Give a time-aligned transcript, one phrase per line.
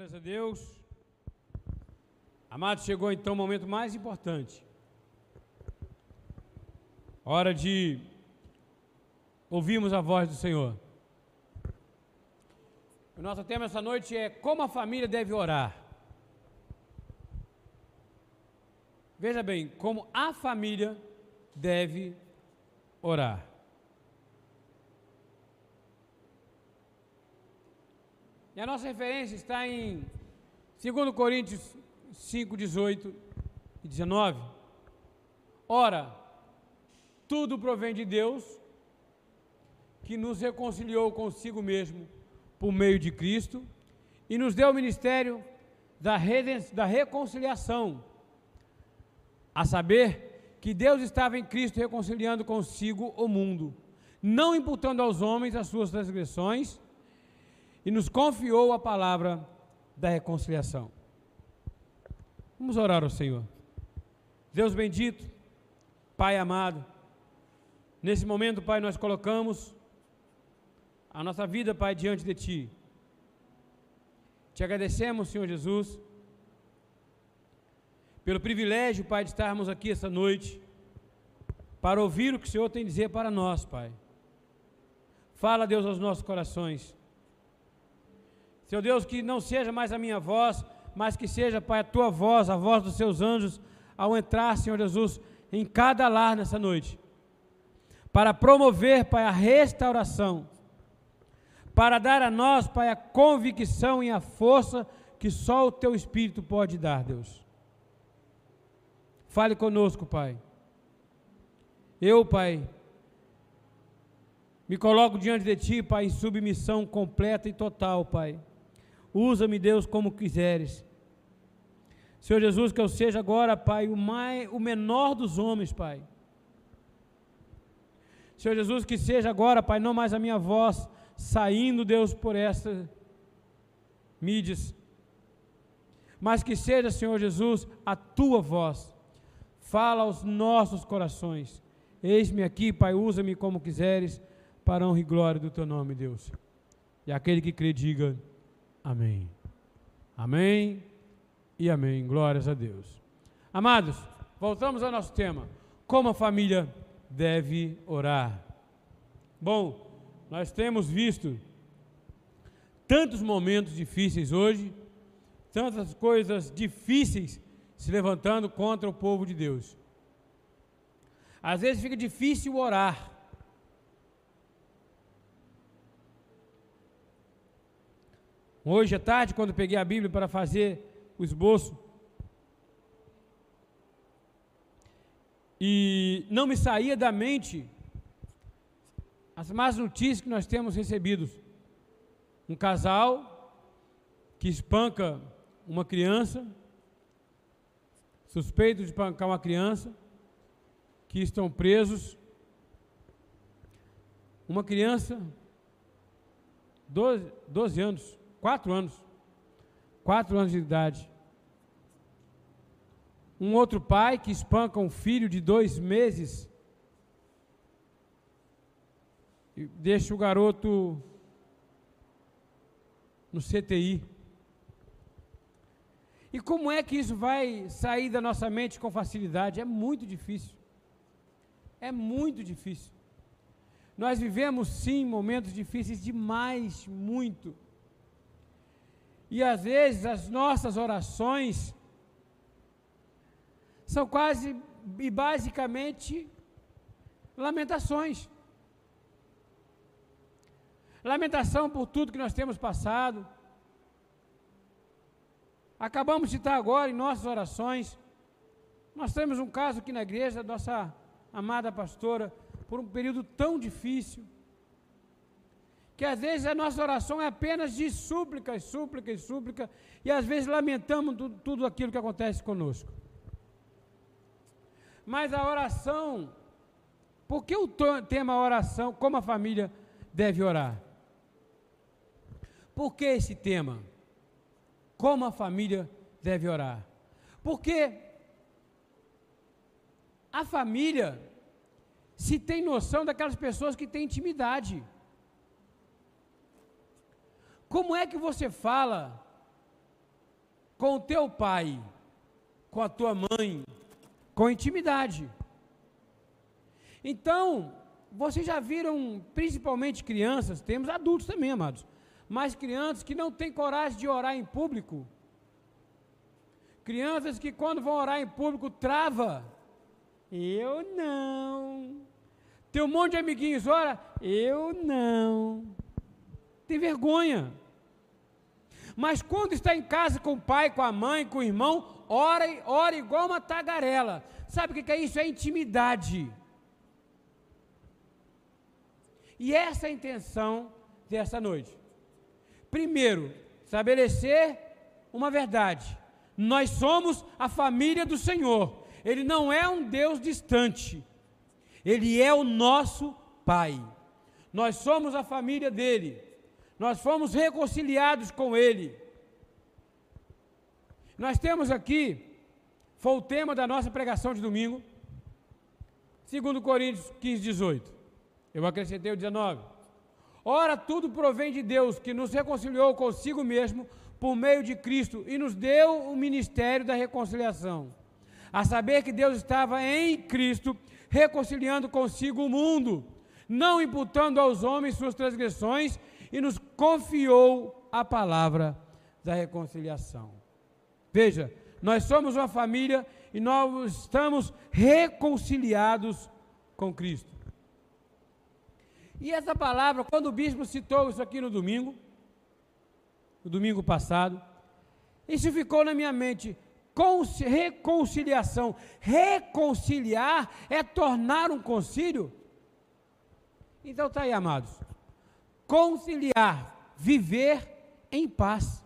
[0.00, 0.80] Glórias a Deus.
[2.48, 4.64] Amado, chegou então o momento mais importante.
[7.22, 8.00] Hora de
[9.50, 10.74] ouvirmos a voz do Senhor.
[13.14, 15.76] O nosso tema essa noite é como a família deve orar.
[19.18, 20.96] Veja bem, como a família
[21.54, 22.16] deve
[23.02, 23.49] orar.
[28.54, 30.04] E a nossa referência está em
[30.82, 31.76] 2 Coríntios
[32.12, 33.14] 5, 18
[33.84, 34.40] e 19.
[35.68, 36.12] Ora,
[37.28, 38.44] tudo provém de Deus,
[40.02, 42.08] que nos reconciliou consigo mesmo
[42.58, 43.64] por meio de Cristo
[44.28, 45.44] e nos deu o ministério
[46.00, 46.16] da,
[46.72, 48.02] da reconciliação,
[49.54, 53.74] a saber que Deus estava em Cristo reconciliando consigo o mundo,
[54.20, 56.80] não imputando aos homens as suas transgressões,
[57.84, 59.46] e nos confiou a palavra
[59.96, 60.90] da reconciliação.
[62.58, 63.42] Vamos orar ao Senhor.
[64.52, 65.30] Deus bendito,
[66.16, 66.84] Pai amado,
[68.02, 69.74] nesse momento, Pai, nós colocamos
[71.10, 72.70] a nossa vida, Pai, diante de Ti.
[74.54, 75.98] Te agradecemos, Senhor Jesus,
[78.24, 80.60] pelo privilégio, Pai, de estarmos aqui essa noite
[81.80, 83.90] para ouvir o que o Senhor tem a dizer para nós, Pai.
[85.34, 86.94] Fala, Deus, aos nossos corações.
[88.70, 92.08] Senhor Deus, que não seja mais a minha voz, mas que seja, Pai, a tua
[92.08, 93.60] voz, a voz dos seus anjos,
[93.98, 96.96] ao entrar, Senhor Jesus, em cada lar nessa noite,
[98.12, 100.48] para promover, Pai, a restauração,
[101.74, 104.86] para dar a nós, Pai, a convicção e a força
[105.18, 107.44] que só o teu Espírito pode dar, Deus.
[109.26, 110.38] Fale conosco, Pai.
[112.00, 112.62] Eu, Pai,
[114.68, 118.38] me coloco diante de Ti, Pai, em submissão completa e total, Pai
[119.12, 120.84] Usa-me, Deus, como quiseres.
[122.20, 126.02] Senhor Jesus, que eu seja agora, Pai, o, mais, o menor dos homens, Pai.
[128.36, 132.88] Senhor Jesus, que seja agora, Pai, não mais a minha voz saindo, Deus, por estas
[134.20, 134.74] mídias,
[136.20, 138.94] mas que seja, Senhor Jesus, a tua voz.
[139.60, 141.62] Fala aos nossos corações.
[142.02, 144.20] Eis-me aqui, Pai, usa-me como quiseres,
[144.64, 146.30] para honra e glória do teu nome, Deus.
[147.06, 148.16] E aquele que crê, diga.
[148.82, 149.28] Amém.
[150.16, 150.82] Amém
[151.58, 152.06] e amém.
[152.06, 153.00] Glórias a Deus.
[153.52, 153.96] Amados,
[154.38, 155.48] voltamos ao nosso tema.
[155.86, 156.72] Como a família
[157.10, 158.42] deve orar.
[159.40, 159.90] Bom,
[160.30, 161.38] nós temos visto
[162.86, 164.72] tantos momentos difíceis hoje,
[165.52, 167.40] tantas coisas difíceis
[167.76, 169.76] se levantando contra o povo de Deus.
[171.42, 173.09] Às vezes fica difícil orar.
[178.62, 180.84] Hoje à tarde, quando peguei a Bíblia para fazer
[181.16, 181.74] o esboço,
[185.58, 187.66] e não me saía da mente
[189.34, 191.26] as más notícias que nós temos recebido.
[192.46, 193.56] Um casal
[194.38, 195.18] que espanca
[195.66, 196.46] uma criança,
[198.26, 199.90] suspeito de espancar uma criança,
[201.08, 202.18] que estão presos.
[204.46, 205.18] Uma criança,
[206.88, 209.02] 12, 12 anos, Quatro anos.
[210.02, 211.10] Quatro anos de idade.
[213.40, 216.48] Um outro pai que espanca um filho de dois meses
[219.56, 221.02] e deixa o garoto
[223.32, 224.02] no CTI.
[226.32, 229.60] E como é que isso vai sair da nossa mente com facilidade?
[229.60, 230.54] É muito difícil.
[231.80, 232.92] É muito difícil.
[233.96, 237.54] Nós vivemos sim momentos difíceis demais, muito.
[239.30, 241.74] E às vezes as nossas orações
[243.86, 244.60] são quase
[244.98, 246.28] e basicamente
[247.36, 248.28] lamentações.
[251.02, 253.26] Lamentação por tudo que nós temos passado.
[255.78, 257.98] Acabamos de citar agora em nossas orações.
[258.94, 260.94] Nós temos um caso aqui na igreja, nossa
[261.32, 262.34] amada pastora,
[262.68, 264.24] por um período tão difícil
[266.00, 269.68] que às vezes a nossa oração é apenas de súplica, súplica, e súplica,
[270.02, 272.90] e às vezes lamentamos tudo, tudo aquilo que acontece conosco.
[275.04, 276.32] Mas a oração,
[277.28, 277.68] por que o
[278.08, 279.70] tema oração, como a família
[280.10, 280.80] deve orar?
[282.74, 283.78] Por que esse tema?
[284.96, 285.82] Como a família
[286.22, 286.82] deve orar?
[287.42, 287.78] Porque
[290.32, 291.20] a família
[292.16, 294.82] se tem noção daquelas pessoas que têm intimidade.
[297.70, 299.00] Como é que você fala
[300.80, 301.78] com o teu pai,
[302.70, 303.62] com a tua mãe,
[304.34, 305.30] com intimidade.
[307.04, 307.74] Então,
[308.10, 311.86] vocês já viram, principalmente crianças, temos adultos também, amados,
[312.26, 315.06] mas crianças que não têm coragem de orar em público.
[316.82, 319.44] Crianças que quando vão orar em público trava.
[320.32, 322.00] Eu não.
[322.72, 325.66] Tem um monte de amiguinhos, ora, eu não.
[326.66, 327.52] Tem vergonha.
[329.00, 332.44] Mas quando está em casa com o pai, com a mãe, com o irmão, ora,
[332.66, 334.22] ora igual uma tagarela.
[334.46, 335.18] Sabe o que é isso?
[335.18, 336.30] É intimidade.
[339.38, 340.70] E essa é a intenção
[341.08, 341.74] dessa noite.
[342.70, 344.58] Primeiro, estabelecer
[345.10, 345.96] uma verdade.
[346.36, 348.84] Nós somos a família do Senhor.
[349.02, 351.02] Ele não é um Deus distante.
[351.82, 353.82] Ele é o nosso Pai.
[354.52, 356.29] Nós somos a família dele.
[356.80, 358.96] Nós fomos reconciliados com ele.
[361.18, 362.24] Nós temos aqui,
[362.96, 364.82] foi o tema da nossa pregação de domingo,
[366.30, 367.92] 2 Coríntios 15, 18.
[368.54, 369.60] Eu acrescentei o 19.
[370.42, 373.86] Ora, tudo provém de Deus, que nos reconciliou consigo mesmo
[374.18, 377.94] por meio de Cristo e nos deu o ministério da reconciliação.
[378.50, 380.74] A saber que Deus estava em Cristo
[381.10, 383.04] reconciliando consigo o mundo,
[383.46, 385.98] não imputando aos homens suas transgressões,
[386.32, 388.74] e nos confiou a palavra
[389.22, 390.30] da reconciliação.
[391.12, 396.30] Veja, nós somos uma família e nós estamos reconciliados
[396.78, 397.30] com Cristo.
[399.20, 401.94] E essa palavra, quando o bispo citou isso aqui no domingo,
[403.44, 404.40] no domingo passado,
[405.28, 406.56] isso ficou na minha mente
[407.46, 408.74] reconciliação.
[409.00, 412.32] Reconciliar é tornar um concílio.
[413.84, 414.89] Então está aí, amados.
[415.70, 417.64] Conciliar, viver
[418.10, 418.82] em paz.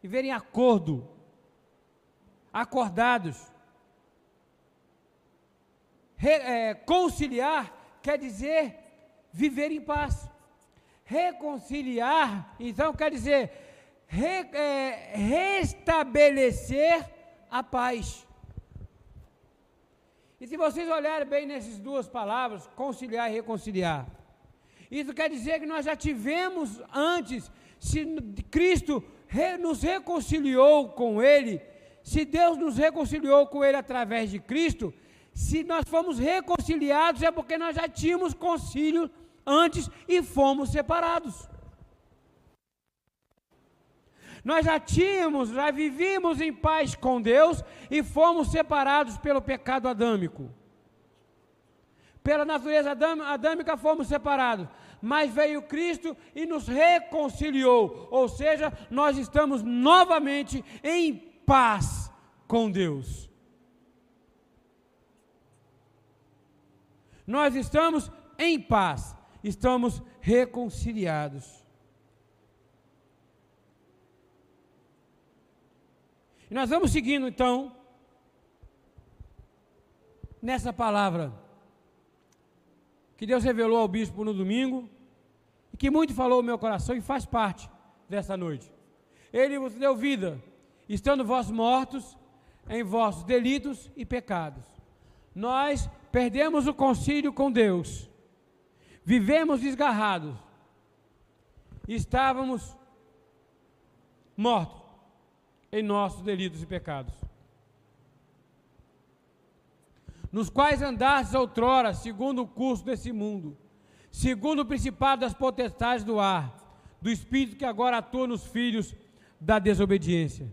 [0.00, 1.04] Viver em acordo.
[2.52, 3.36] Acordados.
[6.16, 8.78] Re, é, conciliar quer dizer
[9.32, 10.30] viver em paz.
[11.04, 13.50] Reconciliar, então, quer dizer
[14.06, 17.04] re, é, restabelecer
[17.50, 18.24] a paz.
[20.40, 24.06] E se vocês olharem bem nessas duas palavras, conciliar e reconciliar,
[24.90, 28.04] isso quer dizer que nós já tivemos antes, se
[28.50, 29.02] Cristo
[29.60, 31.60] nos reconciliou com Ele,
[32.02, 34.94] se Deus nos reconciliou com Ele através de Cristo,
[35.34, 39.10] se nós fomos reconciliados é porque nós já tínhamos concílio
[39.44, 41.48] antes e fomos separados.
[44.44, 50.48] Nós já tínhamos, já vivíamos em paz com Deus e fomos separados pelo pecado adâmico.
[52.26, 54.66] Pela natureza adâmica fomos separados,
[55.00, 61.14] mas veio Cristo e nos reconciliou, ou seja, nós estamos novamente em
[61.46, 62.12] paz
[62.48, 63.30] com Deus.
[67.24, 69.14] Nós estamos em paz,
[69.44, 71.64] estamos reconciliados.
[76.50, 77.72] E nós vamos seguindo então
[80.42, 81.45] nessa palavra
[83.16, 84.88] que Deus revelou ao bispo no domingo
[85.72, 87.68] e que muito falou no meu coração e faz parte
[88.08, 88.70] dessa noite.
[89.32, 90.42] Ele vos deu vida,
[90.88, 92.16] estando vós mortos
[92.68, 94.64] em vossos delitos e pecados.
[95.34, 98.08] Nós perdemos o concílio com Deus,
[99.04, 100.34] vivemos desgarrados,
[101.86, 102.76] estávamos
[104.36, 104.82] mortos
[105.70, 107.25] em nossos delitos e pecados.
[110.32, 113.56] Nos quais andastes outrora, segundo o curso desse mundo,
[114.10, 116.56] segundo o principado das potestades do ar,
[117.00, 118.94] do espírito que agora atua nos filhos
[119.40, 120.50] da desobediência,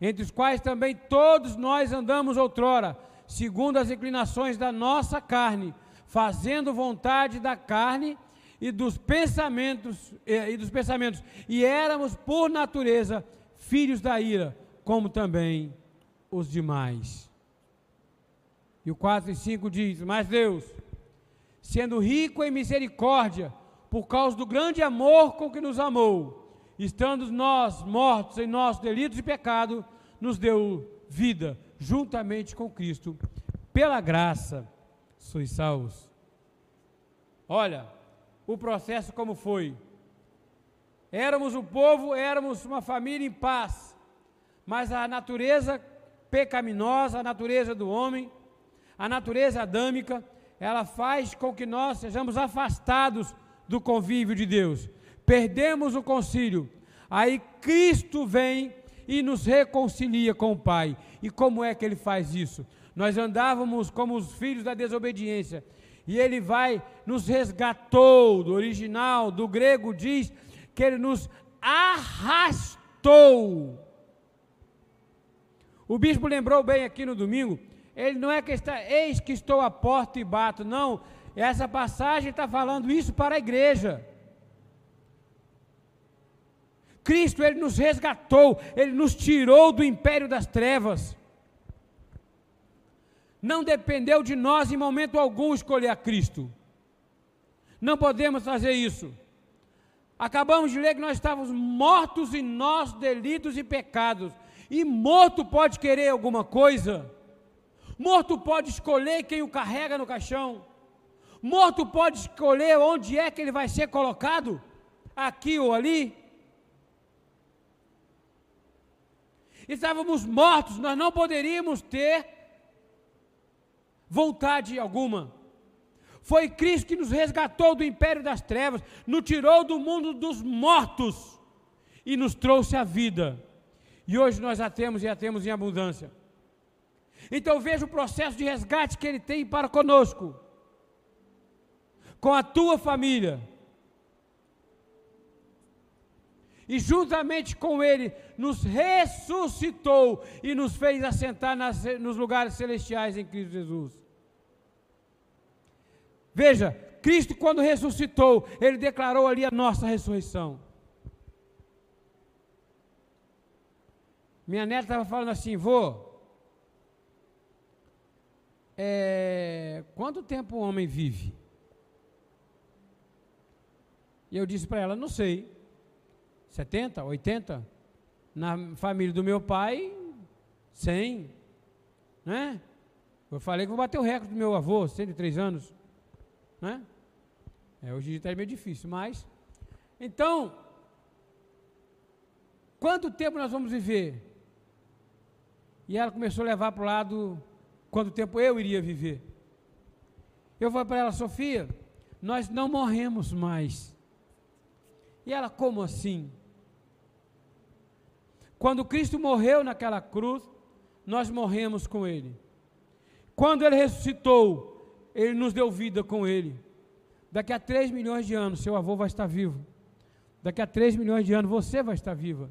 [0.00, 5.74] entre os quais também todos nós andamos outrora, segundo as inclinações da nossa carne,
[6.06, 8.18] fazendo vontade da carne
[8.60, 13.24] e dos pensamentos eh, e dos pensamentos, e éramos por natureza
[13.56, 15.74] filhos da ira, como também
[16.30, 17.30] os demais.
[18.84, 20.64] E o 4 e 5 diz: Mas Deus,
[21.60, 23.52] sendo rico em misericórdia,
[23.88, 29.18] por causa do grande amor com que nos amou, estando nós mortos em nossos delitos
[29.18, 29.84] e pecado,
[30.20, 33.16] nos deu vida juntamente com Cristo.
[33.72, 34.68] Pela graça
[35.16, 36.10] sois salvos.
[37.48, 37.86] Olha,
[38.46, 39.76] o processo como foi.
[41.10, 43.96] Éramos o povo, éramos uma família em paz,
[44.66, 45.80] mas a natureza
[46.30, 48.30] pecaminosa, a natureza do homem,
[48.98, 50.24] a natureza adâmica,
[50.58, 53.34] ela faz com que nós sejamos afastados
[53.68, 54.88] do convívio de Deus.
[55.26, 56.70] Perdemos o concílio.
[57.10, 58.74] Aí Cristo vem
[59.06, 60.96] e nos reconcilia com o Pai.
[61.22, 62.66] E como é que ele faz isso?
[62.94, 65.64] Nós andávamos como os filhos da desobediência.
[66.06, 70.32] E ele vai, nos resgatou, do original, do grego diz
[70.74, 73.04] que ele nos arrastou.
[75.88, 77.58] O bispo lembrou bem aqui no domingo,
[77.96, 81.00] ele não é que está, eis que estou à porta e bato, não.
[81.36, 84.04] Essa passagem está falando isso para a igreja.
[87.02, 91.16] Cristo, Ele nos resgatou, Ele nos tirou do império das trevas.
[93.40, 96.50] Não dependeu de nós em momento algum escolher a Cristo.
[97.80, 99.12] Não podemos fazer isso.
[100.18, 104.32] Acabamos de ler que nós estávamos mortos em nossos delitos e pecados.
[104.70, 107.10] E morto pode querer alguma coisa.
[107.98, 110.64] Morto pode escolher quem o carrega no caixão.
[111.40, 114.62] Morto pode escolher onde é que ele vai ser colocado,
[115.14, 116.16] aqui ou ali.
[119.68, 122.26] Estávamos mortos, nós não poderíamos ter
[124.08, 125.32] vontade alguma.
[126.22, 131.38] Foi Cristo que nos resgatou do império das trevas, nos tirou do mundo dos mortos
[132.04, 133.42] e nos trouxe a vida.
[134.06, 136.10] E hoje nós a temos e a temos em abundância.
[137.30, 140.34] Então veja o processo de resgate que ele tem para conosco,
[142.20, 143.40] com a tua família
[146.68, 153.24] e juntamente com Ele nos ressuscitou e nos fez assentar nas, nos lugares celestiais em
[153.24, 154.02] Cristo Jesus.
[156.34, 160.60] Veja, Cristo, quando ressuscitou, Ele declarou ali a nossa ressurreição.
[164.46, 166.13] Minha neta estava falando assim, vô,
[168.76, 171.34] é, quanto tempo o homem vive?
[174.30, 175.48] E eu disse para ela, não sei.
[176.50, 177.66] 70, 80.
[178.34, 179.96] Na família do meu pai,
[180.72, 181.30] 100.
[182.24, 182.60] Né?
[183.30, 185.72] Eu falei que vou bater o recorde do meu avô, 103 anos.
[186.60, 186.82] Né?
[187.82, 189.26] É, hoje em dia está meio difícil, mas.
[190.00, 190.52] Então,
[192.80, 194.20] quanto tempo nós vamos viver?
[195.86, 197.42] E ela começou a levar para o lado
[197.94, 199.22] quanto tempo eu iria viver.
[200.58, 201.68] Eu falei para ela, Sofia,
[202.20, 203.96] nós não morremos mais.
[205.24, 206.28] E ela, como assim?
[208.58, 210.42] Quando Cristo morreu naquela cruz,
[211.06, 212.36] nós morremos com Ele.
[213.36, 216.58] Quando Ele ressuscitou, Ele nos deu vida com Ele.
[217.30, 219.64] Daqui a 3 milhões de anos, seu avô vai estar vivo.
[220.42, 222.50] Daqui a 3 milhões de anos, você vai estar viva.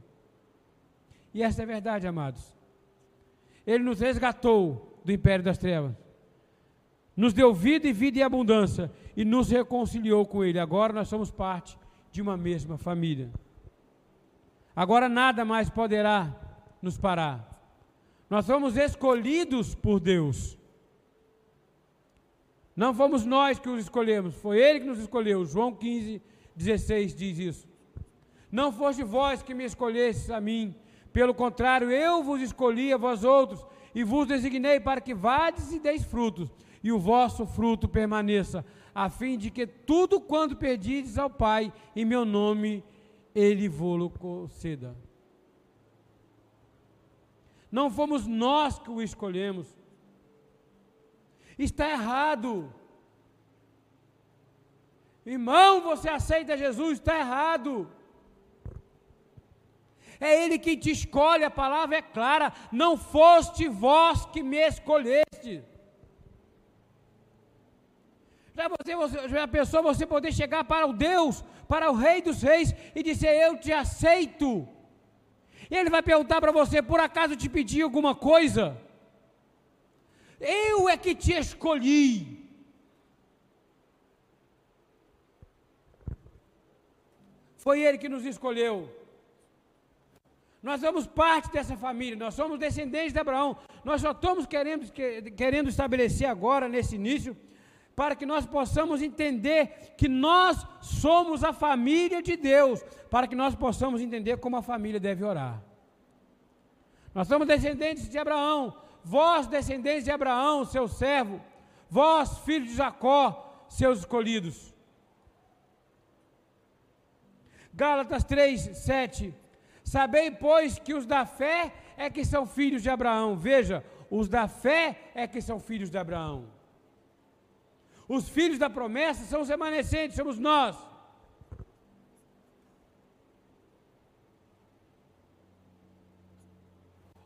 [1.34, 2.56] E essa é a verdade, amados.
[3.68, 5.96] Ele nos resgatou do império das trevas.
[7.16, 8.92] Nos deu vida e vida em abundância.
[9.16, 10.60] E nos reconciliou com Ele.
[10.60, 11.78] Agora nós somos parte
[12.12, 13.30] de uma mesma família.
[14.76, 16.36] Agora nada mais poderá
[16.82, 17.50] nos parar.
[18.30, 20.58] Nós fomos escolhidos por Deus.
[22.76, 25.46] Não fomos nós que os escolhemos, foi Ele que nos escolheu.
[25.46, 26.20] João 15,
[26.56, 27.68] 16 diz isso.
[28.52, 30.76] Não foste vós que me escolhestes a mim,
[31.12, 35.80] pelo contrário, eu vos escolhi a vós outros, e vos designei para que vades e
[35.80, 36.50] deis frutos,
[36.84, 42.06] e o vosso fruto permaneça, a fim de que tudo quanto pedides ao Pai, em
[42.06, 42.84] meu nome,
[43.34, 44.96] ele vô-lo conceda.
[47.72, 49.68] Não fomos nós que o escolhemos.
[51.58, 52.72] Está errado.
[55.26, 57.90] Irmão, você aceita Jesus, está errado.
[60.28, 62.48] É Ele quem te escolhe, a palavra é clara.
[62.82, 65.54] Não foste vós que me escolheste.
[68.58, 72.42] Já você, você, já pensou você poder chegar para o Deus, para o Rei dos
[72.42, 74.50] Reis e dizer: Eu te aceito.
[75.70, 78.64] E ele vai perguntar para você: Por acaso te pedi alguma coisa?
[80.40, 82.08] Eu é que te escolhi.
[87.58, 89.03] Foi ele que nos escolheu.
[90.64, 93.58] Nós somos parte dessa família, nós somos descendentes de Abraão.
[93.84, 94.90] Nós só estamos querendo,
[95.36, 97.36] querendo estabelecer agora, nesse início,
[97.94, 103.54] para que nós possamos entender que nós somos a família de Deus, para que nós
[103.54, 105.62] possamos entender como a família deve orar.
[107.14, 111.42] Nós somos descendentes de Abraão, vós descendentes de Abraão, seu servo,
[111.90, 114.74] vós filhos de Jacó, seus escolhidos.
[117.74, 119.43] Gálatas 3, 7.
[119.84, 123.38] Sabei, pois, que os da fé é que são filhos de Abraão.
[123.38, 126.48] Veja, os da fé é que são filhos de Abraão.
[128.08, 130.76] Os filhos da promessa são os remanescentes, somos nós.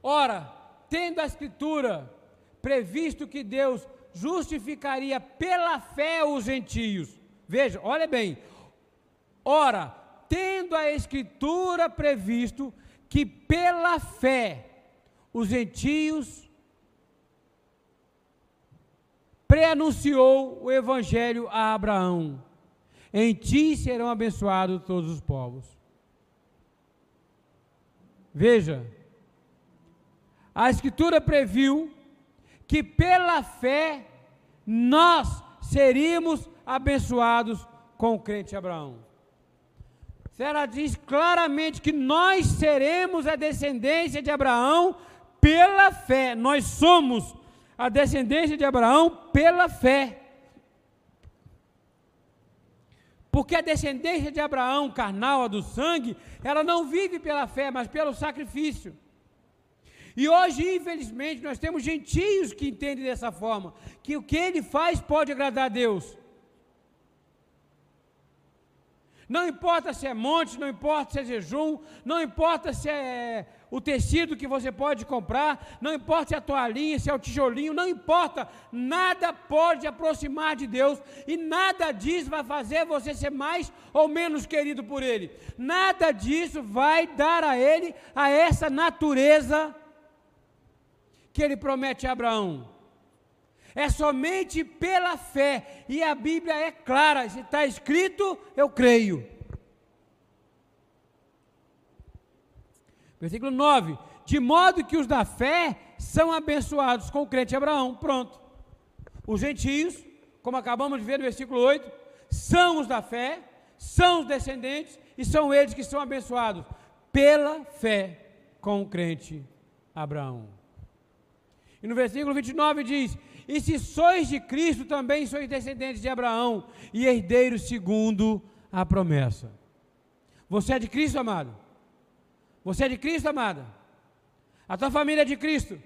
[0.02, 0.54] Ora,
[0.90, 2.14] tendo a Escritura
[2.62, 7.20] previsto que Deus justificaria pela fé os gentios.
[7.48, 8.38] Veja, olha bem.
[9.44, 9.96] Ora,
[10.30, 12.74] tendo a Escritura previsto
[13.10, 14.66] que pela fé
[15.34, 16.50] os gentios
[19.48, 22.44] preanunciou o evangelho a Abraão.
[23.14, 25.66] Em ti serão abençoados todos os povos.
[28.34, 28.86] Veja,
[30.54, 31.92] a Escritura previu
[32.68, 34.06] que pela fé
[34.66, 37.66] nós seríamos abençoados
[37.98, 39.07] com o crente Abraão.
[40.38, 44.96] Ela diz claramente que nós seremos a descendência de Abraão
[45.42, 46.36] pela fé.
[46.36, 47.36] Nós somos
[47.78, 50.22] a descendência de Abraão pela fé.
[53.32, 57.88] Porque a descendência de Abraão, carnal, a do sangue, ela não vive pela fé, mas
[57.88, 58.96] pelo sacrifício.
[60.16, 65.00] E hoje, infelizmente, nós temos gentios que entendem dessa forma, que o que ele faz
[65.00, 66.18] pode agradar a Deus.
[69.28, 73.82] Não importa se é monte, não importa se é jejum, não importa se é o
[73.82, 77.74] tecido que você pode comprar, não importa se é a toalhinha, se é o tijolinho,
[77.74, 83.72] não importa, nada pode aproximar de Deus e nada disso vai fazer você ser mais
[83.92, 85.30] ou menos querido por Ele.
[85.58, 89.76] Nada disso vai dar a Ele a essa natureza
[91.38, 92.77] que ele promete a Abraão.
[93.78, 99.24] É somente pela fé, e a Bíblia é clara, se está escrito, eu creio.
[103.22, 107.94] Versículo 9: De modo que os da fé são abençoados com o crente Abraão.
[107.94, 108.42] Pronto.
[109.28, 110.04] Os gentios,
[110.42, 111.92] como acabamos de ver no versículo 8,
[112.32, 113.44] são os da fé,
[113.78, 116.66] são os descendentes e são eles que são abençoados
[117.12, 118.26] pela fé
[118.60, 119.46] com o crente
[119.94, 120.50] Abraão.
[121.84, 123.16] E no versículo 29 diz:
[123.48, 129.52] E se sois de Cristo, também sois descendentes de Abraão e herdeiros segundo a promessa.
[130.50, 131.56] Você é de Cristo, amado?
[132.64, 133.66] Você é de Cristo, amada?
[134.68, 135.82] A tua família é de Cristo.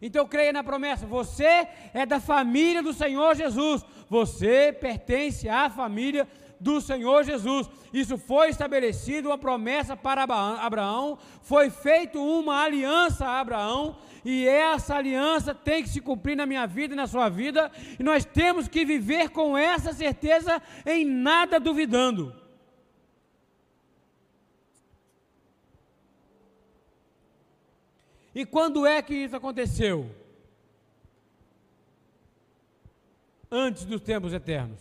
[0.00, 1.06] Então creia na promessa.
[1.06, 3.84] Você é da família do Senhor Jesus.
[4.08, 6.28] Você pertence à família
[6.60, 7.68] do Senhor Jesus.
[7.92, 14.96] Isso foi estabelecido uma promessa para Abraão, foi feita uma aliança a Abraão, e essa
[14.96, 18.68] aliança tem que se cumprir na minha vida e na sua vida, e nós temos
[18.68, 22.34] que viver com essa certeza, em nada duvidando.
[28.34, 30.14] E quando é que isso aconteceu?
[33.50, 34.78] Antes dos tempos eternos.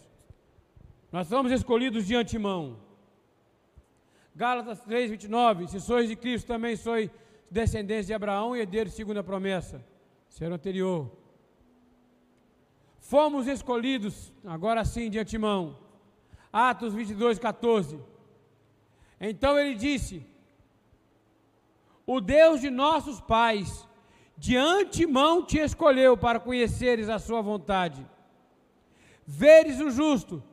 [1.11, 2.77] Nós somos escolhidos de antemão.
[4.35, 5.67] Gálatas 3, 29.
[5.67, 7.09] Se sois de Cristo, também sois
[7.49, 9.83] descendentes de Abraão e herdeiros segundo a promessa.
[10.29, 11.09] Ser anterior.
[12.99, 15.77] Fomos escolhidos, agora sim, de antemão.
[16.51, 17.97] Atos 22, 14.
[19.19, 20.25] Então ele disse:
[22.05, 23.87] O Deus de nossos pais,
[24.37, 28.05] de antemão te escolheu para conheceres a sua vontade.
[29.25, 30.43] Veres o justo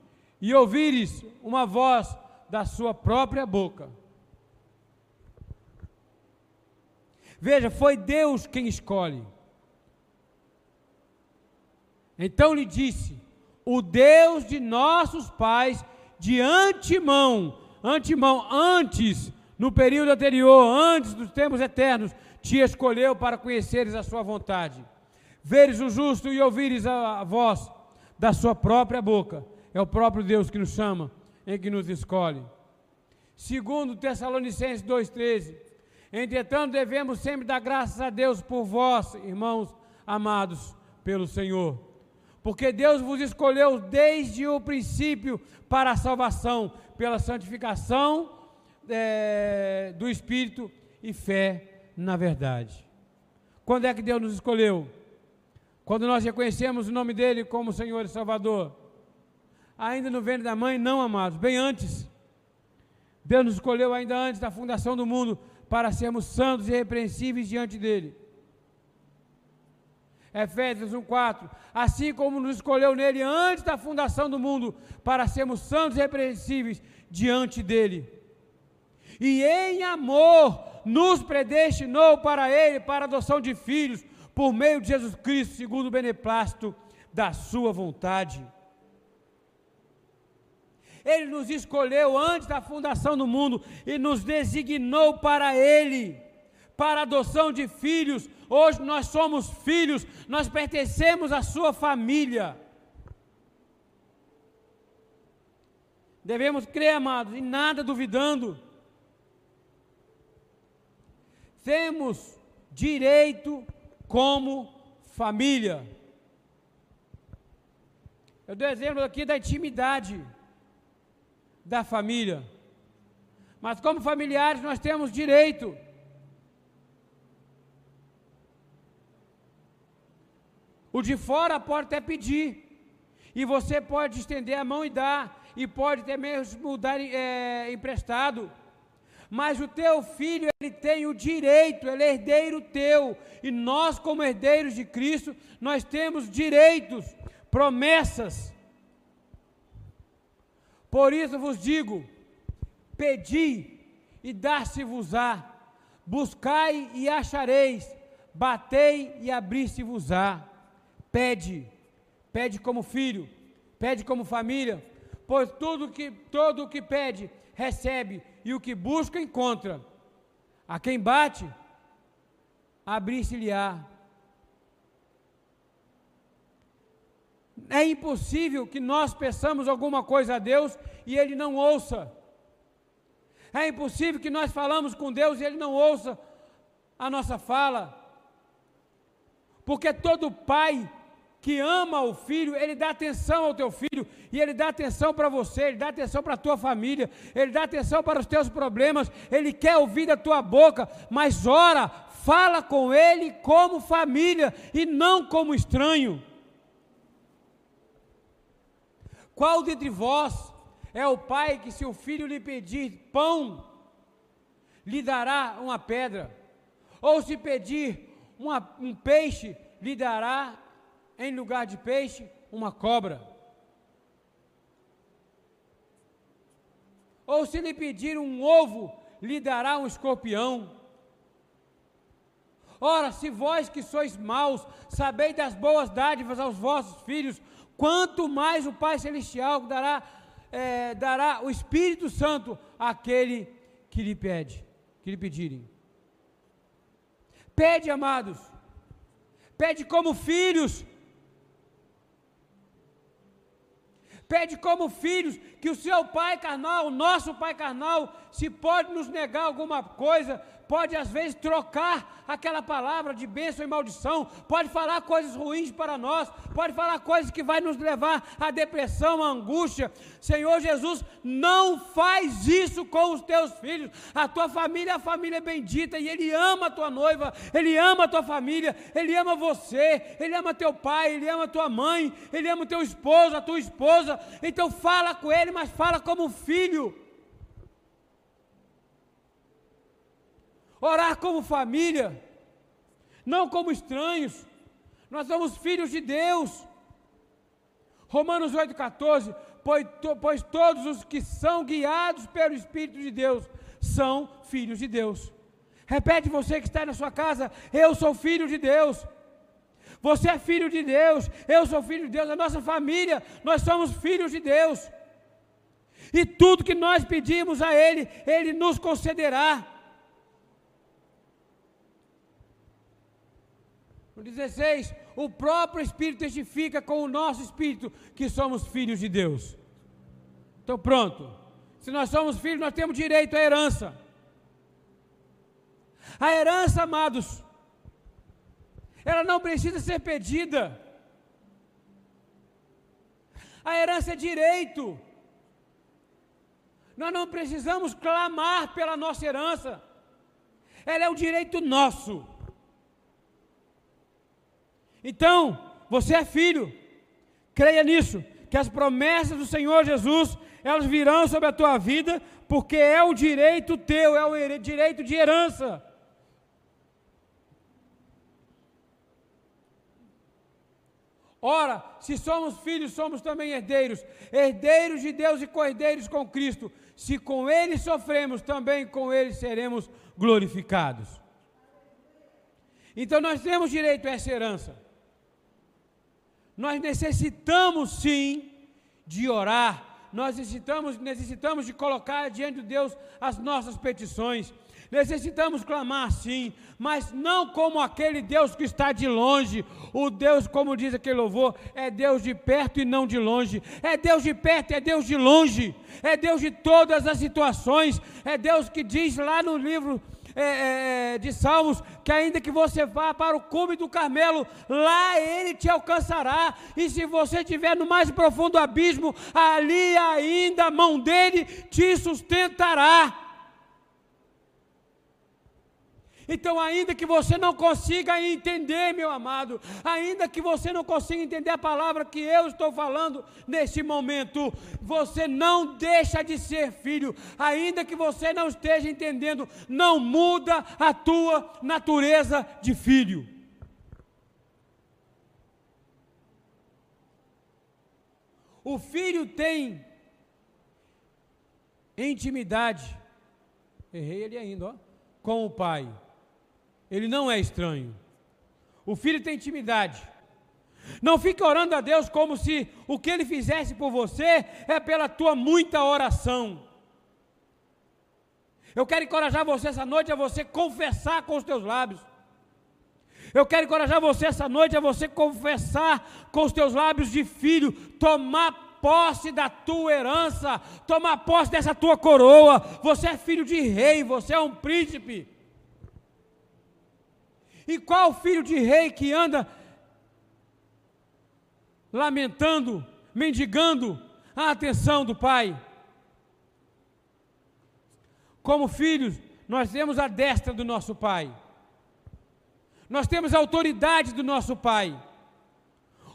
[0.44, 2.14] e ouvires uma voz
[2.50, 3.88] da sua própria boca.
[7.40, 9.26] Veja, foi Deus quem escolhe.
[12.18, 13.18] Então lhe disse:
[13.64, 15.82] O Deus de nossos pais,
[16.18, 23.94] de antemão, antemão, antes, no período anterior, antes dos tempos eternos, te escolheu para conheceres
[23.94, 24.84] a sua vontade.
[25.42, 27.72] Veres o justo e ouvires a voz
[28.18, 31.10] da sua própria boca é o próprio Deus que nos chama,
[31.44, 32.40] em que nos escolhe.
[33.34, 35.56] Segundo Tessalonicenses 2,13,
[36.12, 39.74] entretanto devemos sempre dar graças a Deus por vós, irmãos
[40.06, 41.76] amados pelo Senhor,
[42.40, 48.30] porque Deus vos escolheu desde o princípio para a salvação, pela santificação
[48.88, 50.70] é, do Espírito
[51.02, 52.86] e fé na verdade.
[53.64, 54.88] Quando é que Deus nos escolheu?
[55.84, 58.83] Quando nós reconhecemos o nome dEle como Senhor e Salvador
[59.76, 62.08] ainda no ventre da mãe, não, amados, bem antes.
[63.24, 67.78] Deus nos escolheu ainda antes da fundação do mundo para sermos santos e irrepreensíveis diante
[67.78, 68.16] dele.
[70.32, 71.48] Efésios 1:4.
[71.72, 76.82] Assim como nos escolheu nele antes da fundação do mundo para sermos santos e irrepreensíveis
[77.10, 78.12] diante dele.
[79.20, 85.14] E em amor nos predestinou para ele para adoção de filhos por meio de Jesus
[85.14, 86.74] Cristo, segundo o beneplácito
[87.12, 88.44] da sua vontade
[91.04, 96.18] ele nos escolheu antes da fundação do mundo e nos designou para Ele,
[96.76, 98.28] para adoção de filhos.
[98.48, 102.56] Hoje nós somos filhos, nós pertencemos à sua família.
[106.24, 108.58] Devemos crer, amados, e nada duvidando.
[111.62, 112.40] Temos
[112.72, 113.62] direito
[114.08, 114.72] como
[115.12, 115.86] família.
[118.46, 120.24] Eu dou exemplo aqui da intimidade
[121.64, 122.42] da família.
[123.60, 125.76] Mas como familiares nós temos direito.
[130.92, 132.62] O de fora pode até pedir.
[133.34, 135.42] E você pode estender a mão e dar.
[135.56, 138.50] E pode até mesmo dar é, emprestado.
[139.28, 143.18] Mas o teu filho, ele tem o direito, ele é herdeiro teu.
[143.42, 147.04] E nós, como herdeiros de Cristo, nós temos direitos,
[147.50, 148.53] promessas.
[150.94, 152.04] Por isso vos digo:
[152.96, 153.80] pedi
[154.22, 155.44] e dar-se-vos-á,
[156.06, 157.84] buscai e achareis,
[158.32, 160.48] batei e abri-se-vos-á.
[161.10, 161.66] Pede,
[162.32, 163.28] pede como filho,
[163.76, 164.84] pede como família,
[165.26, 169.80] pois tudo que todo o que pede recebe e o que busca encontra.
[170.68, 171.44] A quem bate,
[172.86, 173.84] abrir-se-lhe-á.
[177.68, 182.12] É impossível que nós peçamos alguma coisa a Deus e Ele não ouça.
[183.52, 186.18] É impossível que nós falamos com Deus e Ele não ouça
[186.98, 188.00] a nossa fala.
[189.64, 190.90] Porque todo pai
[191.44, 195.28] que ama o filho, ele dá atenção ao teu filho, e ele dá atenção para
[195.28, 199.12] você, ele dá atenção para a tua família, ele dá atenção para os teus problemas,
[199.30, 201.86] ele quer ouvir da tua boca, mas ora,
[202.24, 206.22] fala com ele como família e não como estranho.
[209.34, 210.52] Qual dentre vós
[210.92, 213.64] é o pai que, se o filho lhe pedir pão,
[214.86, 216.34] lhe dará uma pedra?
[217.02, 220.58] Ou se pedir uma, um peixe, lhe dará,
[221.18, 223.20] em lugar de peixe, uma cobra?
[227.26, 230.84] Ou se lhe pedir um ovo, lhe dará um escorpião?
[232.80, 237.40] Ora, se vós que sois maus, sabeis das boas dádivas aos vossos filhos,
[237.76, 240.02] quanto mais o Pai Celestial dará,
[240.50, 243.48] é, dará o Espírito Santo àquele
[243.90, 244.64] que lhe pede,
[245.02, 245.68] que lhe pedirem.
[247.54, 248.38] Pede, amados,
[249.56, 250.84] pede como filhos,
[254.28, 259.08] pede como filhos, que o seu pai carnal, o nosso pai carnal, se pode nos
[259.08, 265.02] negar alguma coisa, pode às vezes trocar aquela palavra de bênção e maldição, pode falar
[265.02, 269.92] coisas ruins para nós, pode falar coisas que vai nos levar à depressão, à angústia.
[270.20, 273.90] Senhor Jesus, não faz isso com os teus filhos.
[274.14, 278.04] A tua família é a família bendita e ele ama a tua noiva, ele ama
[278.04, 282.48] a tua família, ele ama você, ele ama teu pai, ele ama tua mãe, ele
[282.48, 284.18] ama teu esposo, a tua esposa.
[284.42, 287.03] Então fala com ele, mas fala como filho.
[290.86, 292.22] Orar como família,
[293.24, 294.46] não como estranhos.
[295.10, 296.50] Nós somos filhos de Deus.
[298.08, 299.86] Romanos 8,14, pois,
[300.20, 303.48] pois todos os que são guiados pelo Espírito de Deus
[303.80, 305.32] são filhos de Deus.
[305.86, 309.06] Repete você que está na sua casa, eu sou filho de Deus.
[310.00, 313.92] Você é filho de Deus, eu sou filho de Deus, a nossa família, nós somos
[313.92, 314.90] filhos de Deus.
[316.12, 319.73] E tudo que nós pedimos a Ele, Ele nos concederá.
[324.24, 329.56] 16, o próprio Espírito testifica com o nosso Espírito que somos filhos de Deus.
[330.62, 331.30] Então, pronto.
[331.78, 333.94] Se nós somos filhos, nós temos direito à herança.
[336.18, 337.44] A herança, amados,
[339.04, 340.80] ela não precisa ser pedida.
[343.64, 344.98] A herança é direito.
[346.96, 349.82] Nós não precisamos clamar pela nossa herança.
[350.86, 352.26] Ela é um direito nosso.
[355.04, 356.72] Então, você é filho,
[357.54, 362.76] creia nisso, que as promessas do Senhor Jesus, elas virão sobre a tua vida, porque
[362.76, 365.84] é o direito teu, é o direito de herança.
[371.42, 376.72] Ora, se somos filhos, somos também herdeiros, herdeiros de Deus e co-herdeiros com Cristo.
[376.96, 381.20] Se com Ele sofremos, também com Ele seremos glorificados.
[382.96, 384.83] Então nós temos direito a essa herança.
[386.56, 388.50] Nós necessitamos sim
[389.06, 394.54] de orar, nós necessitamos, necessitamos de colocar diante de Deus as nossas petições.
[394.90, 399.64] Necessitamos clamar sim, mas não como aquele Deus que está de longe.
[399.92, 403.60] O Deus, como diz aquele louvor, é Deus de perto e não de longe.
[403.82, 405.74] É Deus de perto é Deus de longe.
[406.00, 408.00] É Deus de todas as situações.
[408.24, 410.00] É Deus que diz lá no livro
[410.36, 414.46] é, é, é, de Salmos, que ainda que você vá para o cume do Carmelo,
[414.68, 420.70] lá ele te alcançará, e se você estiver no mais profundo abismo, ali ainda a
[420.70, 423.23] mão dele te sustentará.
[426.28, 431.50] Então, ainda que você não consiga entender, meu amado, ainda que você não consiga entender
[431.50, 437.84] a palavra que eu estou falando neste momento, você não deixa de ser filho, ainda
[437.84, 443.28] que você não esteja entendendo, não muda a tua natureza de filho.
[448.64, 449.84] O filho tem
[451.98, 452.96] intimidade,
[453.92, 454.74] errei ele ainda, ó,
[455.22, 455.86] com o pai.
[456.94, 457.92] Ele não é estranho.
[458.86, 460.00] O filho tem intimidade.
[461.02, 465.08] Não fique orando a Deus como se o que ele fizesse por você é pela
[465.08, 466.62] tua muita oração.
[468.76, 472.00] Eu quero encorajar você essa noite a você confessar com os teus lábios.
[473.32, 477.72] Eu quero encorajar você essa noite a você confessar com os teus lábios de filho,
[477.98, 482.60] tomar posse da tua herança, tomar posse dessa tua coroa.
[482.84, 485.33] Você é filho de rei, você é um príncipe.
[487.66, 489.48] E qual filho de rei que anda
[491.92, 494.00] lamentando, mendigando
[494.36, 495.58] a atenção do pai?
[498.42, 501.34] Como filhos, nós temos a destra do nosso pai.
[502.88, 504.94] Nós temos a autoridade do nosso pai.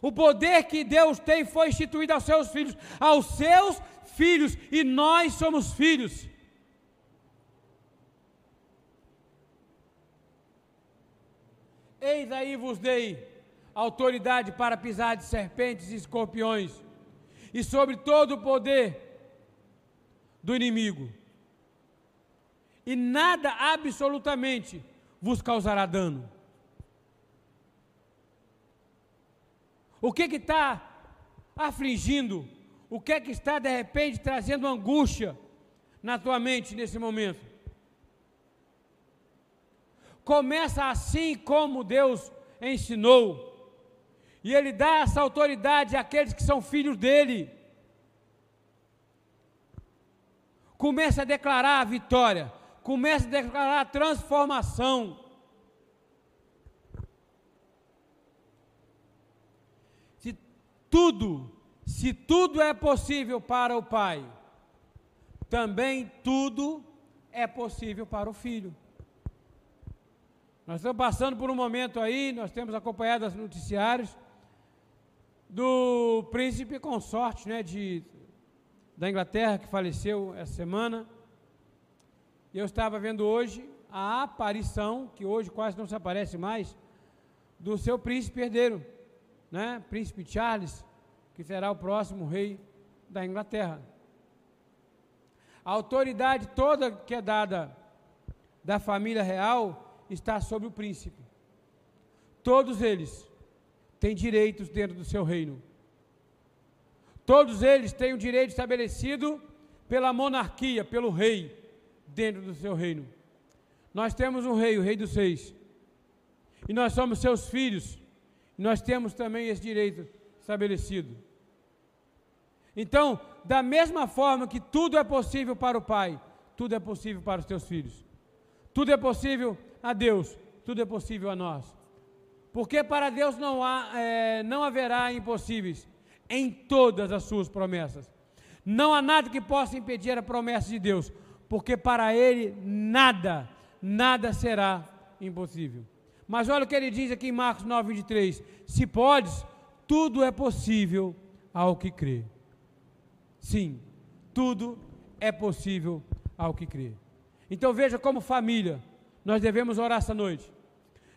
[0.02, 3.82] O poder que Deus tem foi instituído aos seus filhos, aos seus
[4.16, 6.29] filhos, e nós somos filhos.
[12.02, 13.28] Eis aí vos dei
[13.74, 16.72] autoridade para pisar de serpentes e escorpiões,
[17.54, 19.10] e sobre todo o poder
[20.42, 21.10] do inimigo.
[22.86, 24.84] E nada absolutamente
[25.22, 26.30] vos causará dano.
[30.02, 30.90] O que está
[31.56, 32.48] afligindo?
[32.90, 35.38] O que, que está de repente trazendo angústia
[36.02, 37.49] na tua mente nesse momento?
[40.30, 43.28] Começa assim como Deus ensinou.
[44.44, 47.52] E Ele dá essa autoridade àqueles que são filhos dele.
[50.78, 55.20] Começa a declarar a vitória, começa a declarar a transformação.
[60.20, 60.38] Se
[60.92, 61.52] tudo,
[61.88, 64.24] se tudo é possível para o Pai,
[65.50, 66.84] também tudo
[67.32, 68.76] é possível para o Filho.
[70.70, 74.16] Nós estamos passando por um momento aí, nós temos acompanhado os noticiários
[75.50, 78.04] do príncipe consorte né, de,
[78.96, 81.08] da Inglaterra que faleceu essa semana.
[82.54, 86.78] E eu estava vendo hoje a aparição, que hoje quase não se aparece mais,
[87.58, 88.86] do seu príncipe herdeiro,
[89.50, 90.86] né, príncipe Charles,
[91.34, 92.60] que será o próximo rei
[93.10, 93.82] da Inglaterra.
[95.66, 97.76] A autoridade toda que é dada
[98.64, 101.22] da família real está sobre o príncipe.
[102.44, 103.30] Todos eles
[104.00, 105.62] têm direitos dentro do seu reino.
[107.26, 109.42] Todos eles têm o direito estabelecido
[109.88, 111.56] pela monarquia, pelo rei,
[112.08, 113.08] dentro do seu reino.
[113.94, 115.54] Nós temos um rei, o rei dos seis.
[116.68, 118.00] E nós somos seus filhos.
[118.58, 120.08] E nós temos também esse direito
[120.40, 121.16] estabelecido.
[122.76, 126.20] Então, da mesma forma que tudo é possível para o pai,
[126.56, 128.06] tudo é possível para os teus filhos.
[128.74, 131.66] Tudo é possível a Deus, tudo é possível a nós.
[132.52, 135.88] Porque para Deus não, há, é, não haverá impossíveis
[136.30, 138.12] em todas as suas promessas.
[138.66, 141.12] Não há nada que possa impedir a promessa de Deus,
[141.48, 143.50] porque para Ele nada,
[143.82, 144.88] nada será
[145.20, 145.84] impossível.
[146.28, 149.44] Mas olha o que ele diz aqui em Marcos 9, 23: Se podes,
[149.88, 151.16] tudo é possível
[151.52, 152.24] ao que crê.
[153.40, 153.80] Sim,
[154.32, 154.78] tudo
[155.20, 156.04] é possível
[156.38, 156.94] ao que crê.
[157.50, 158.80] Então veja como família,
[159.24, 160.52] nós devemos orar essa noite.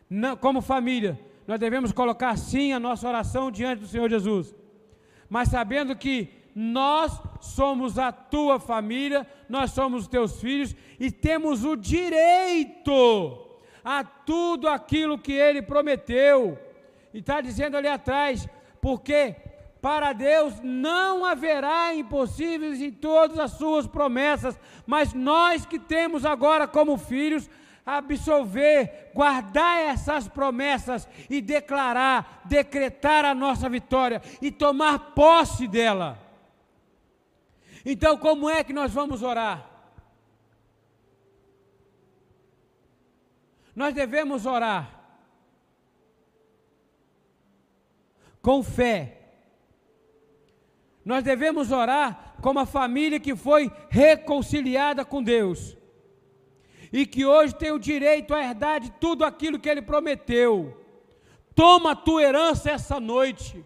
[0.09, 4.55] Não, como família, nós devemos colocar sim a nossa oração diante do Senhor Jesus,
[5.29, 11.65] mas sabendo que nós somos a tua família, nós somos os teus filhos e temos
[11.65, 16.59] o direito a tudo aquilo que ele prometeu.
[17.15, 18.47] E está dizendo ali atrás,
[18.81, 19.35] porque
[19.83, 26.69] Para Deus não haverá impossíveis em todas as suas promessas, mas nós que temos agora
[26.69, 27.51] como filhos,
[27.85, 36.19] absolver, guardar essas promessas e declarar, decretar a nossa vitória e tomar posse dela.
[37.85, 39.69] Então, como é que nós vamos orar?
[43.75, 45.01] Nós devemos orar
[48.41, 49.19] com fé.
[51.05, 55.77] Nós devemos orar como a família que foi reconciliada com Deus
[56.93, 60.79] e que hoje tem o direito a herdar de tudo aquilo que Ele prometeu.
[61.55, 63.65] Toma a tua herança essa noite.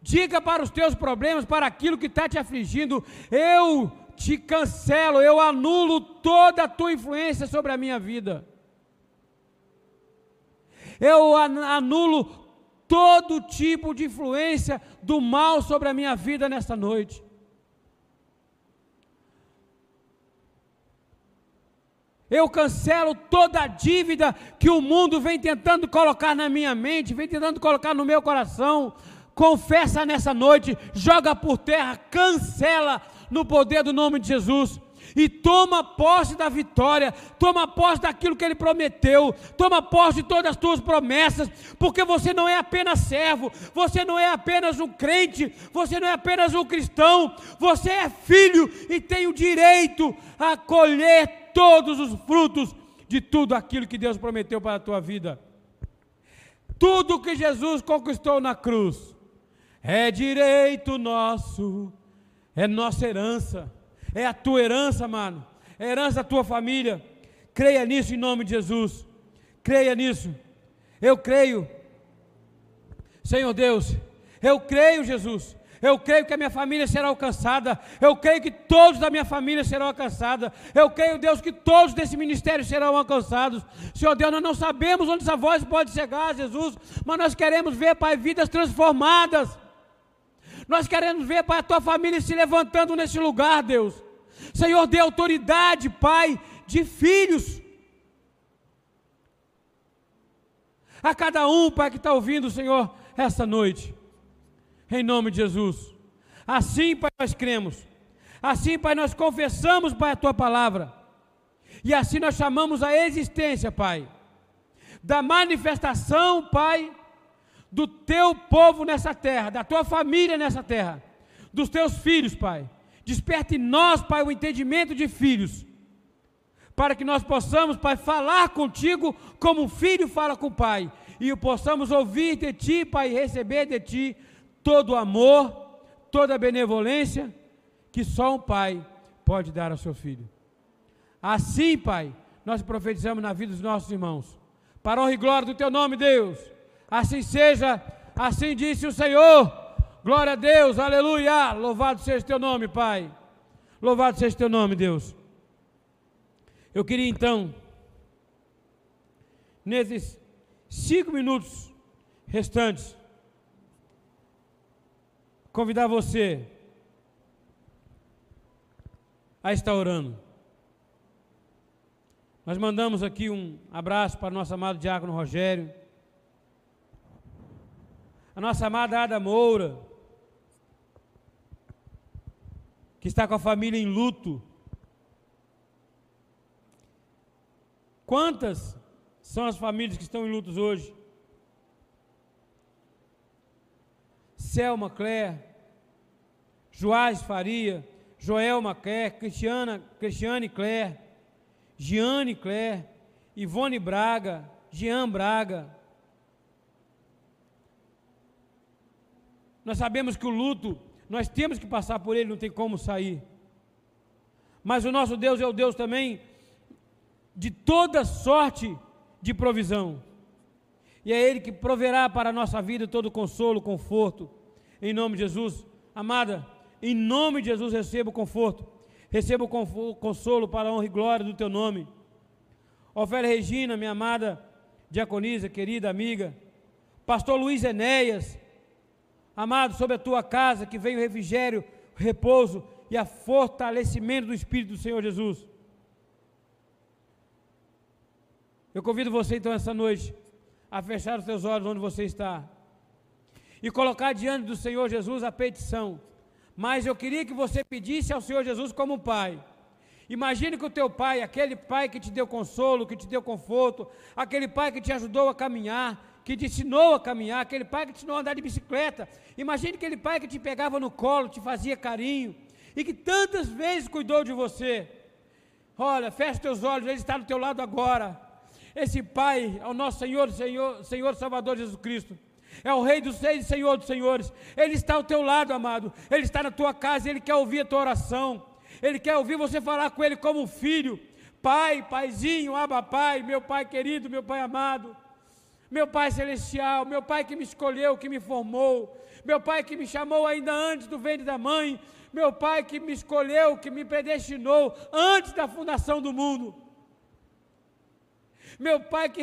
[0.00, 5.38] Diga para os teus problemas, para aquilo que está te afligindo, eu te cancelo, eu
[5.38, 8.46] anulo toda a tua influência sobre a minha vida.
[10.98, 12.24] Eu anulo
[12.88, 17.22] todo tipo de influência do mal sobre a minha vida nesta noite.
[22.32, 27.28] Eu cancelo toda a dívida que o mundo vem tentando colocar na minha mente, vem
[27.28, 28.94] tentando colocar no meu coração.
[29.34, 34.80] Confessa nessa noite, joga por terra, cancela no poder do nome de Jesus.
[35.14, 40.52] E toma posse da vitória, toma posse daquilo que Ele prometeu, toma posse de todas
[40.52, 45.52] as tuas promessas, porque você não é apenas servo, você não é apenas um crente,
[45.70, 51.41] você não é apenas um cristão, você é filho e tem o direito a colher
[51.54, 52.74] todos os frutos
[53.08, 55.38] de tudo aquilo que Deus prometeu para a tua vida.
[56.78, 59.16] Tudo que Jesus conquistou na cruz
[59.82, 61.92] é direito nosso
[62.54, 63.72] é nossa herança,
[64.14, 65.44] é a tua herança, mano,
[65.78, 67.02] é herança da tua família.
[67.54, 69.06] Creia nisso em nome de Jesus,
[69.62, 70.34] creia nisso.
[71.00, 71.68] Eu creio,
[73.24, 73.96] Senhor Deus,
[74.42, 75.56] eu creio, Jesus.
[75.82, 77.76] Eu creio que a minha família será alcançada.
[78.00, 80.48] Eu creio que todos da minha família serão alcançados.
[80.72, 83.66] Eu creio, Deus, que todos desse ministério serão alcançados.
[83.92, 87.96] Senhor Deus, nós não sabemos onde essa voz pode chegar, Jesus, mas nós queremos ver,
[87.96, 89.58] Pai, vidas transformadas.
[90.68, 94.00] Nós queremos ver, Pai, a tua família se levantando nesse lugar, Deus.
[94.54, 97.60] Senhor, dê autoridade, Pai, de filhos.
[101.02, 103.92] A cada um, Pai, que está ouvindo, Senhor, essa noite.
[104.92, 105.94] Em nome de Jesus.
[106.46, 107.86] Assim, Pai, nós cremos.
[108.42, 110.92] Assim, Pai, nós confessamos, Pai, a tua palavra.
[111.82, 114.06] E assim nós chamamos a existência, Pai,
[115.02, 116.92] da manifestação, Pai,
[117.70, 121.02] do teu povo nessa terra, da tua família nessa terra,
[121.52, 122.68] dos teus filhos, Pai.
[123.04, 125.64] Desperte em nós, Pai, o entendimento de filhos,
[126.76, 131.34] para que nós possamos, Pai, falar contigo como um filho fala com o Pai, e
[131.34, 134.16] possamos ouvir de Ti, Pai, e receber de Ti
[134.62, 135.50] todo o amor,
[136.10, 137.34] toda benevolência
[137.90, 138.84] que só um Pai
[139.24, 140.28] pode dar ao seu filho.
[141.20, 144.38] Assim, Pai, nós profetizamos na vida dos nossos irmãos.
[144.82, 146.52] Para honra e glória do Teu nome, Deus
[146.94, 147.82] Assim seja,
[148.14, 149.50] assim disse o Senhor.
[150.04, 151.54] Glória a Deus, aleluia.
[151.54, 153.10] Louvado seja teu nome, Pai.
[153.80, 155.16] Louvado seja teu nome, Deus.
[156.74, 157.54] Eu queria então,
[159.64, 160.20] nesses
[160.68, 161.72] cinco minutos
[162.26, 162.94] restantes,
[165.52, 166.48] convidar você
[169.42, 170.18] a estar orando.
[172.46, 175.82] Nós mandamos aqui um abraço para o nosso amado diácono Rogério
[178.34, 179.78] a nossa amada Ada Moura,
[182.98, 184.42] que está com a família em luto.
[188.06, 188.76] Quantas
[189.20, 190.94] são as famílias que estão em lutos hoje?
[194.42, 195.38] Selma Claire,
[196.70, 197.86] Joás Faria,
[198.18, 200.98] Joelma Claire, Cristiana, Cristiane Claire,
[201.76, 202.84] Giane Claire,
[203.36, 205.70] Ivone Braga, Jean Braga,
[209.64, 210.78] Nós sabemos que o luto,
[211.08, 213.22] nós temos que passar por ele, não tem como sair.
[214.62, 216.20] Mas o nosso Deus é o Deus também
[217.34, 218.76] de toda sorte
[219.20, 220.02] de provisão.
[221.04, 224.30] E é Ele que proverá para a nossa vida todo consolo, conforto.
[224.80, 225.66] Em nome de Jesus.
[225.94, 226.46] Amada,
[226.80, 228.66] em nome de Jesus receba o conforto.
[229.10, 231.86] Receba o consolo para a honra e glória do Teu nome.
[232.94, 234.42] Ofélia Regina, minha amada
[234.90, 236.34] diaconisa, querida amiga.
[237.06, 238.38] Pastor Luiz Enéas,
[239.34, 241.64] Amado, sobre a tua casa que venha o refrigério,
[241.98, 245.46] o repouso e a fortalecimento do Espírito do Senhor Jesus.
[248.74, 250.14] Eu convido você então essa noite
[250.72, 252.34] a fechar os teus olhos onde você está
[253.62, 256.00] e colocar diante do Senhor Jesus a petição.
[256.56, 259.32] Mas eu queria que você pedisse ao Senhor Jesus como pai.
[260.08, 263.86] Imagine que o teu pai, aquele pai que te deu consolo, que te deu conforto,
[264.16, 265.90] aquele pai que te ajudou a caminhar,
[266.24, 269.06] que te ensinou a caminhar, aquele pai que te ensinou a andar de bicicleta.
[269.36, 272.34] Imagine aquele pai que te pegava no colo, te fazia carinho
[272.74, 274.88] e que tantas vezes cuidou de você.
[275.76, 278.20] Olha, fecha teus olhos, ele está do teu lado agora.
[278.74, 282.18] Esse pai é o nosso Senhor, Senhor, Senhor Salvador Jesus Cristo.
[282.64, 284.32] É o Rei dos Reis Senhor dos Senhores.
[284.56, 285.92] Ele está ao teu lado, amado.
[286.10, 288.46] Ele está na tua casa, ele quer ouvir a tua oração.
[288.82, 290.98] Ele quer ouvir você falar com ele como filho.
[291.40, 294.96] Pai, paizinho, aba pai, meu pai querido, meu pai amado.
[295.70, 298.98] Meu pai celestial, meu pai que me escolheu, que me formou.
[299.24, 301.80] Meu pai que me chamou ainda antes do ventre da mãe.
[302.12, 306.54] Meu pai que me escolheu, que me predestinou antes da fundação do mundo
[308.58, 309.22] meu Pai que,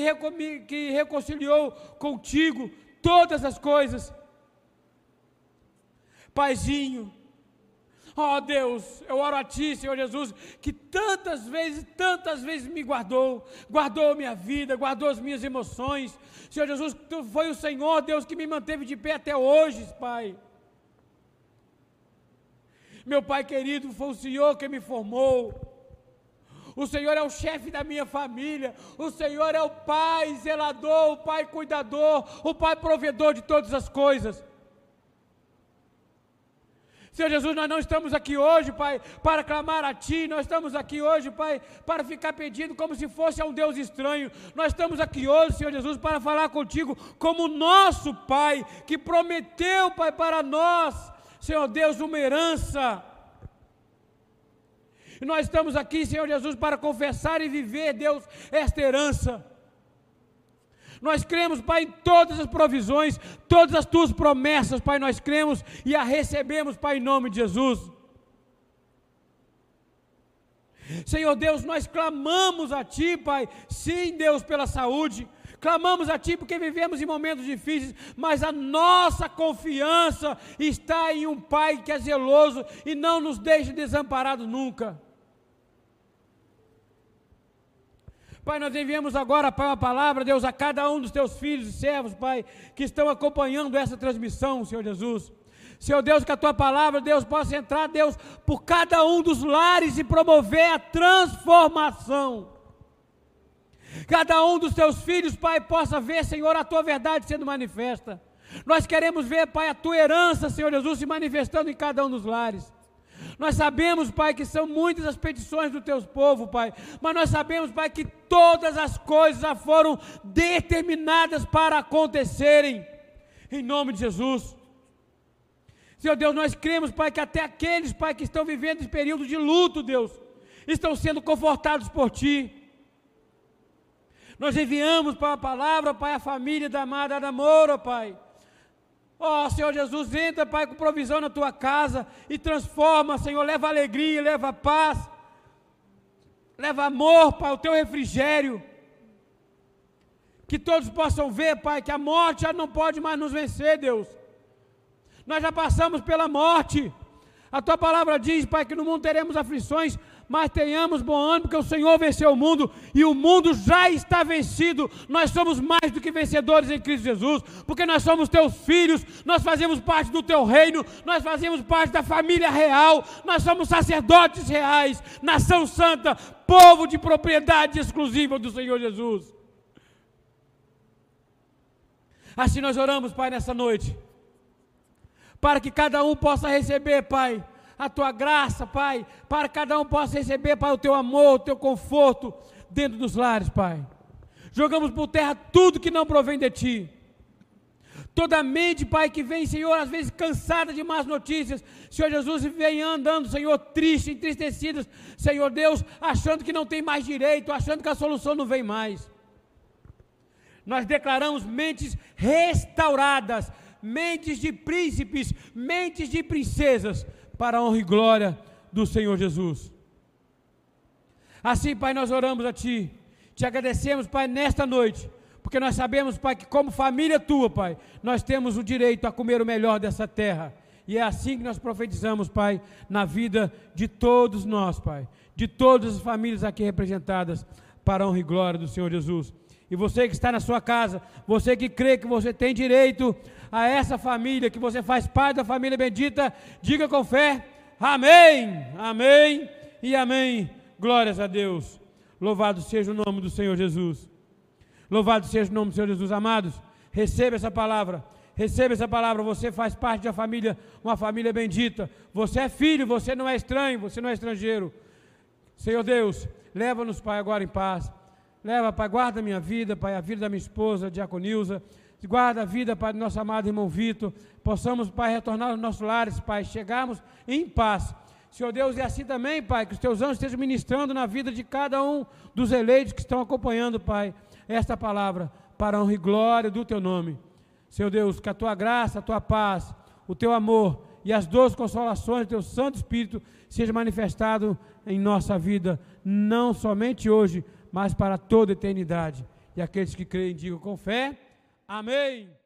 [0.68, 2.70] que reconciliou contigo
[3.02, 4.14] todas as coisas.
[6.34, 7.14] Paizinho,
[8.16, 12.84] ó oh Deus, eu oro a Ti, Senhor Jesus, que tantas vezes, tantas vezes me
[12.84, 16.18] guardou, guardou minha vida, guardou as minhas emoções.
[16.50, 20.36] Senhor Jesus, Tu foi o Senhor, Deus, que me manteve de pé até hoje, Pai.
[23.06, 25.69] Meu Pai querido, foi o Senhor que me formou.
[26.84, 28.74] O Senhor é o chefe da minha família.
[28.98, 33.90] O Senhor é o Pai zelador, o Pai cuidador, o Pai provedor de todas as
[33.90, 34.42] coisas.
[37.12, 41.02] Senhor Jesus, nós não estamos aqui hoje, Pai, para clamar a Ti, nós estamos aqui
[41.02, 44.32] hoje, Pai, para ficar pedindo como se fosse a um Deus estranho.
[44.56, 50.14] Nós estamos aqui hoje, Senhor Jesus, para falar contigo como nosso Pai, que prometeu, Pai,
[50.14, 50.96] para nós,
[51.42, 53.04] Senhor Deus, uma herança
[55.22, 59.46] e nós estamos aqui, Senhor Jesus, para confessar e viver, Deus, esta herança.
[61.02, 65.96] Nós cremos, Pai, em todas as provisões, todas as tuas promessas, Pai, nós cremos e
[65.96, 67.80] a recebemos, Pai, em nome de Jesus.
[71.06, 75.28] Senhor Deus, nós clamamos a Ti, Pai, sim, Deus, pela saúde,
[75.62, 81.40] clamamos a Ti porque vivemos em momentos difíceis, mas a nossa confiança está em um
[81.40, 85.00] Pai que é zeloso e não nos deixa desamparados nunca.
[88.50, 91.72] Pai, nós enviamos agora, Pai, uma palavra, Deus, a cada um dos teus filhos e
[91.72, 92.44] servos, Pai,
[92.76, 95.32] que estão acompanhando essa transmissão, Senhor Jesus.
[95.80, 100.00] Senhor Deus, que a tua palavra, Deus, possa entrar, Deus, por cada um dos lares
[100.00, 102.54] e promover a transformação.
[104.08, 108.20] Cada um dos teus filhos, Pai, possa ver, Senhor, a tua verdade sendo manifesta.
[108.66, 112.26] Nós queremos ver, Pai, a tua herança, Senhor Jesus, se manifestando em cada um dos
[112.26, 112.74] lares.
[113.40, 117.72] Nós sabemos, Pai, que são muitas as petições do teu povo, Pai, mas nós sabemos,
[117.72, 122.86] Pai, que todas as coisas já foram determinadas para acontecerem,
[123.50, 124.58] em nome de Jesus.
[125.98, 129.38] Senhor Deus, nós cremos, Pai, que até aqueles, Pai, que estão vivendo esse período de
[129.38, 130.12] luto, Deus,
[130.68, 132.54] estão sendo confortados por Ti.
[134.38, 138.18] Nós enviamos, Pai, a palavra, Pai, a família da amada Ada Moura, Pai
[139.20, 143.68] Ó oh, Senhor Jesus, entra, Pai, com provisão na tua casa e transforma, Senhor, leva
[143.68, 144.98] alegria, leva paz,
[146.58, 148.64] leva amor, Pai, o teu refrigério.
[150.48, 154.08] Que todos possam ver, Pai, que a morte já não pode mais nos vencer, Deus.
[155.26, 156.92] Nós já passamos pela morte.
[157.52, 160.00] A tua palavra diz, Pai, que no mundo teremos aflições,
[160.30, 164.22] mas tenhamos bom ânimo, porque o Senhor venceu o mundo e o mundo já está
[164.22, 164.90] vencido.
[165.10, 169.42] Nós somos mais do que vencedores em Cristo Jesus, porque nós somos teus filhos, nós
[169.42, 175.02] fazemos parte do teu reino, nós fazemos parte da família real, nós somos sacerdotes reais,
[175.20, 179.34] nação santa, povo de propriedade exclusiva do Senhor Jesus.
[182.38, 183.98] Assim nós oramos, Pai, nessa noite,
[185.42, 187.44] para que cada um possa receber, Pai,
[187.80, 191.40] a tua graça, Pai, para que cada um possa receber, Pai, o teu amor, o
[191.40, 192.34] teu conforto
[192.70, 193.88] dentro dos lares, Pai.
[194.52, 196.90] Jogamos por terra tudo que não provém de Ti.
[198.14, 202.82] Toda mente, Pai, que vem, Senhor, às vezes cansada de más notícias, Senhor Jesus, vem
[202.82, 207.96] andando, Senhor, triste, entristecidas, Senhor Deus, achando que não tem mais direito, achando que a
[207.96, 209.10] solução não vem mais.
[210.66, 213.50] Nós declaramos mentes restauradas,
[213.82, 217.06] mentes de príncipes, mentes de princesas,
[217.40, 218.38] para a honra e glória
[218.70, 219.72] do Senhor Jesus.
[221.42, 222.92] Assim, Pai, nós oramos a Ti,
[223.34, 225.10] te agradecemos, Pai, nesta noite,
[225.42, 229.42] porque nós sabemos, Pai, que como família Tua, Pai, nós temos o direito a comer
[229.42, 230.54] o melhor dessa terra.
[230.86, 235.96] E é assim que nós profetizamos, Pai, na vida de todos nós, Pai, de todas
[235.96, 237.46] as famílias aqui representadas,
[237.86, 239.34] para a honra e glória do Senhor Jesus.
[239.70, 243.16] E você que está na sua casa, você que crê que você tem direito
[243.52, 247.46] a essa família, que você faz parte da família bendita, diga com fé:
[247.80, 249.50] Amém, Amém
[249.82, 250.50] e Amém.
[250.80, 251.80] Glórias a Deus.
[252.20, 254.10] Louvado seja o nome do Senhor Jesus.
[254.90, 256.12] Louvado seja o nome do Senhor Jesus.
[256.12, 256.60] Amados,
[256.92, 258.04] receba essa palavra.
[258.36, 259.22] Receba essa palavra.
[259.22, 261.90] Você faz parte da família, uma família bendita.
[262.14, 264.74] Você é filho, você não é estranho, você não é estrangeiro.
[265.56, 267.92] Senhor Deus, leva-nos, Pai, agora em paz.
[268.44, 271.62] Leva, Pai, guarda minha vida, Pai, a vida da minha esposa, Diaconilza.
[272.08, 274.14] Guarda a vida, Pai, do nosso amado irmão Vitor.
[274.42, 277.94] Possamos, Pai, retornar aos nossos lares, Pai, chegarmos em paz.
[278.32, 281.44] Senhor Deus, e assim também, Pai, que os teus anjos estejam ministrando na vida de
[281.44, 284.14] cada um dos eleitos que estão acompanhando, Pai,
[284.48, 287.20] esta palavra, para honra e glória do teu nome.
[287.70, 289.76] Senhor Deus, que a tua graça, a tua paz,
[290.08, 295.38] o teu amor e as duas consolações do teu Santo Espírito sejam manifestado em nossa
[295.38, 299.26] vida, não somente hoje, mas para toda eternidade.
[299.56, 301.18] E aqueles que creem, digam com fé:
[301.68, 302.39] Amém.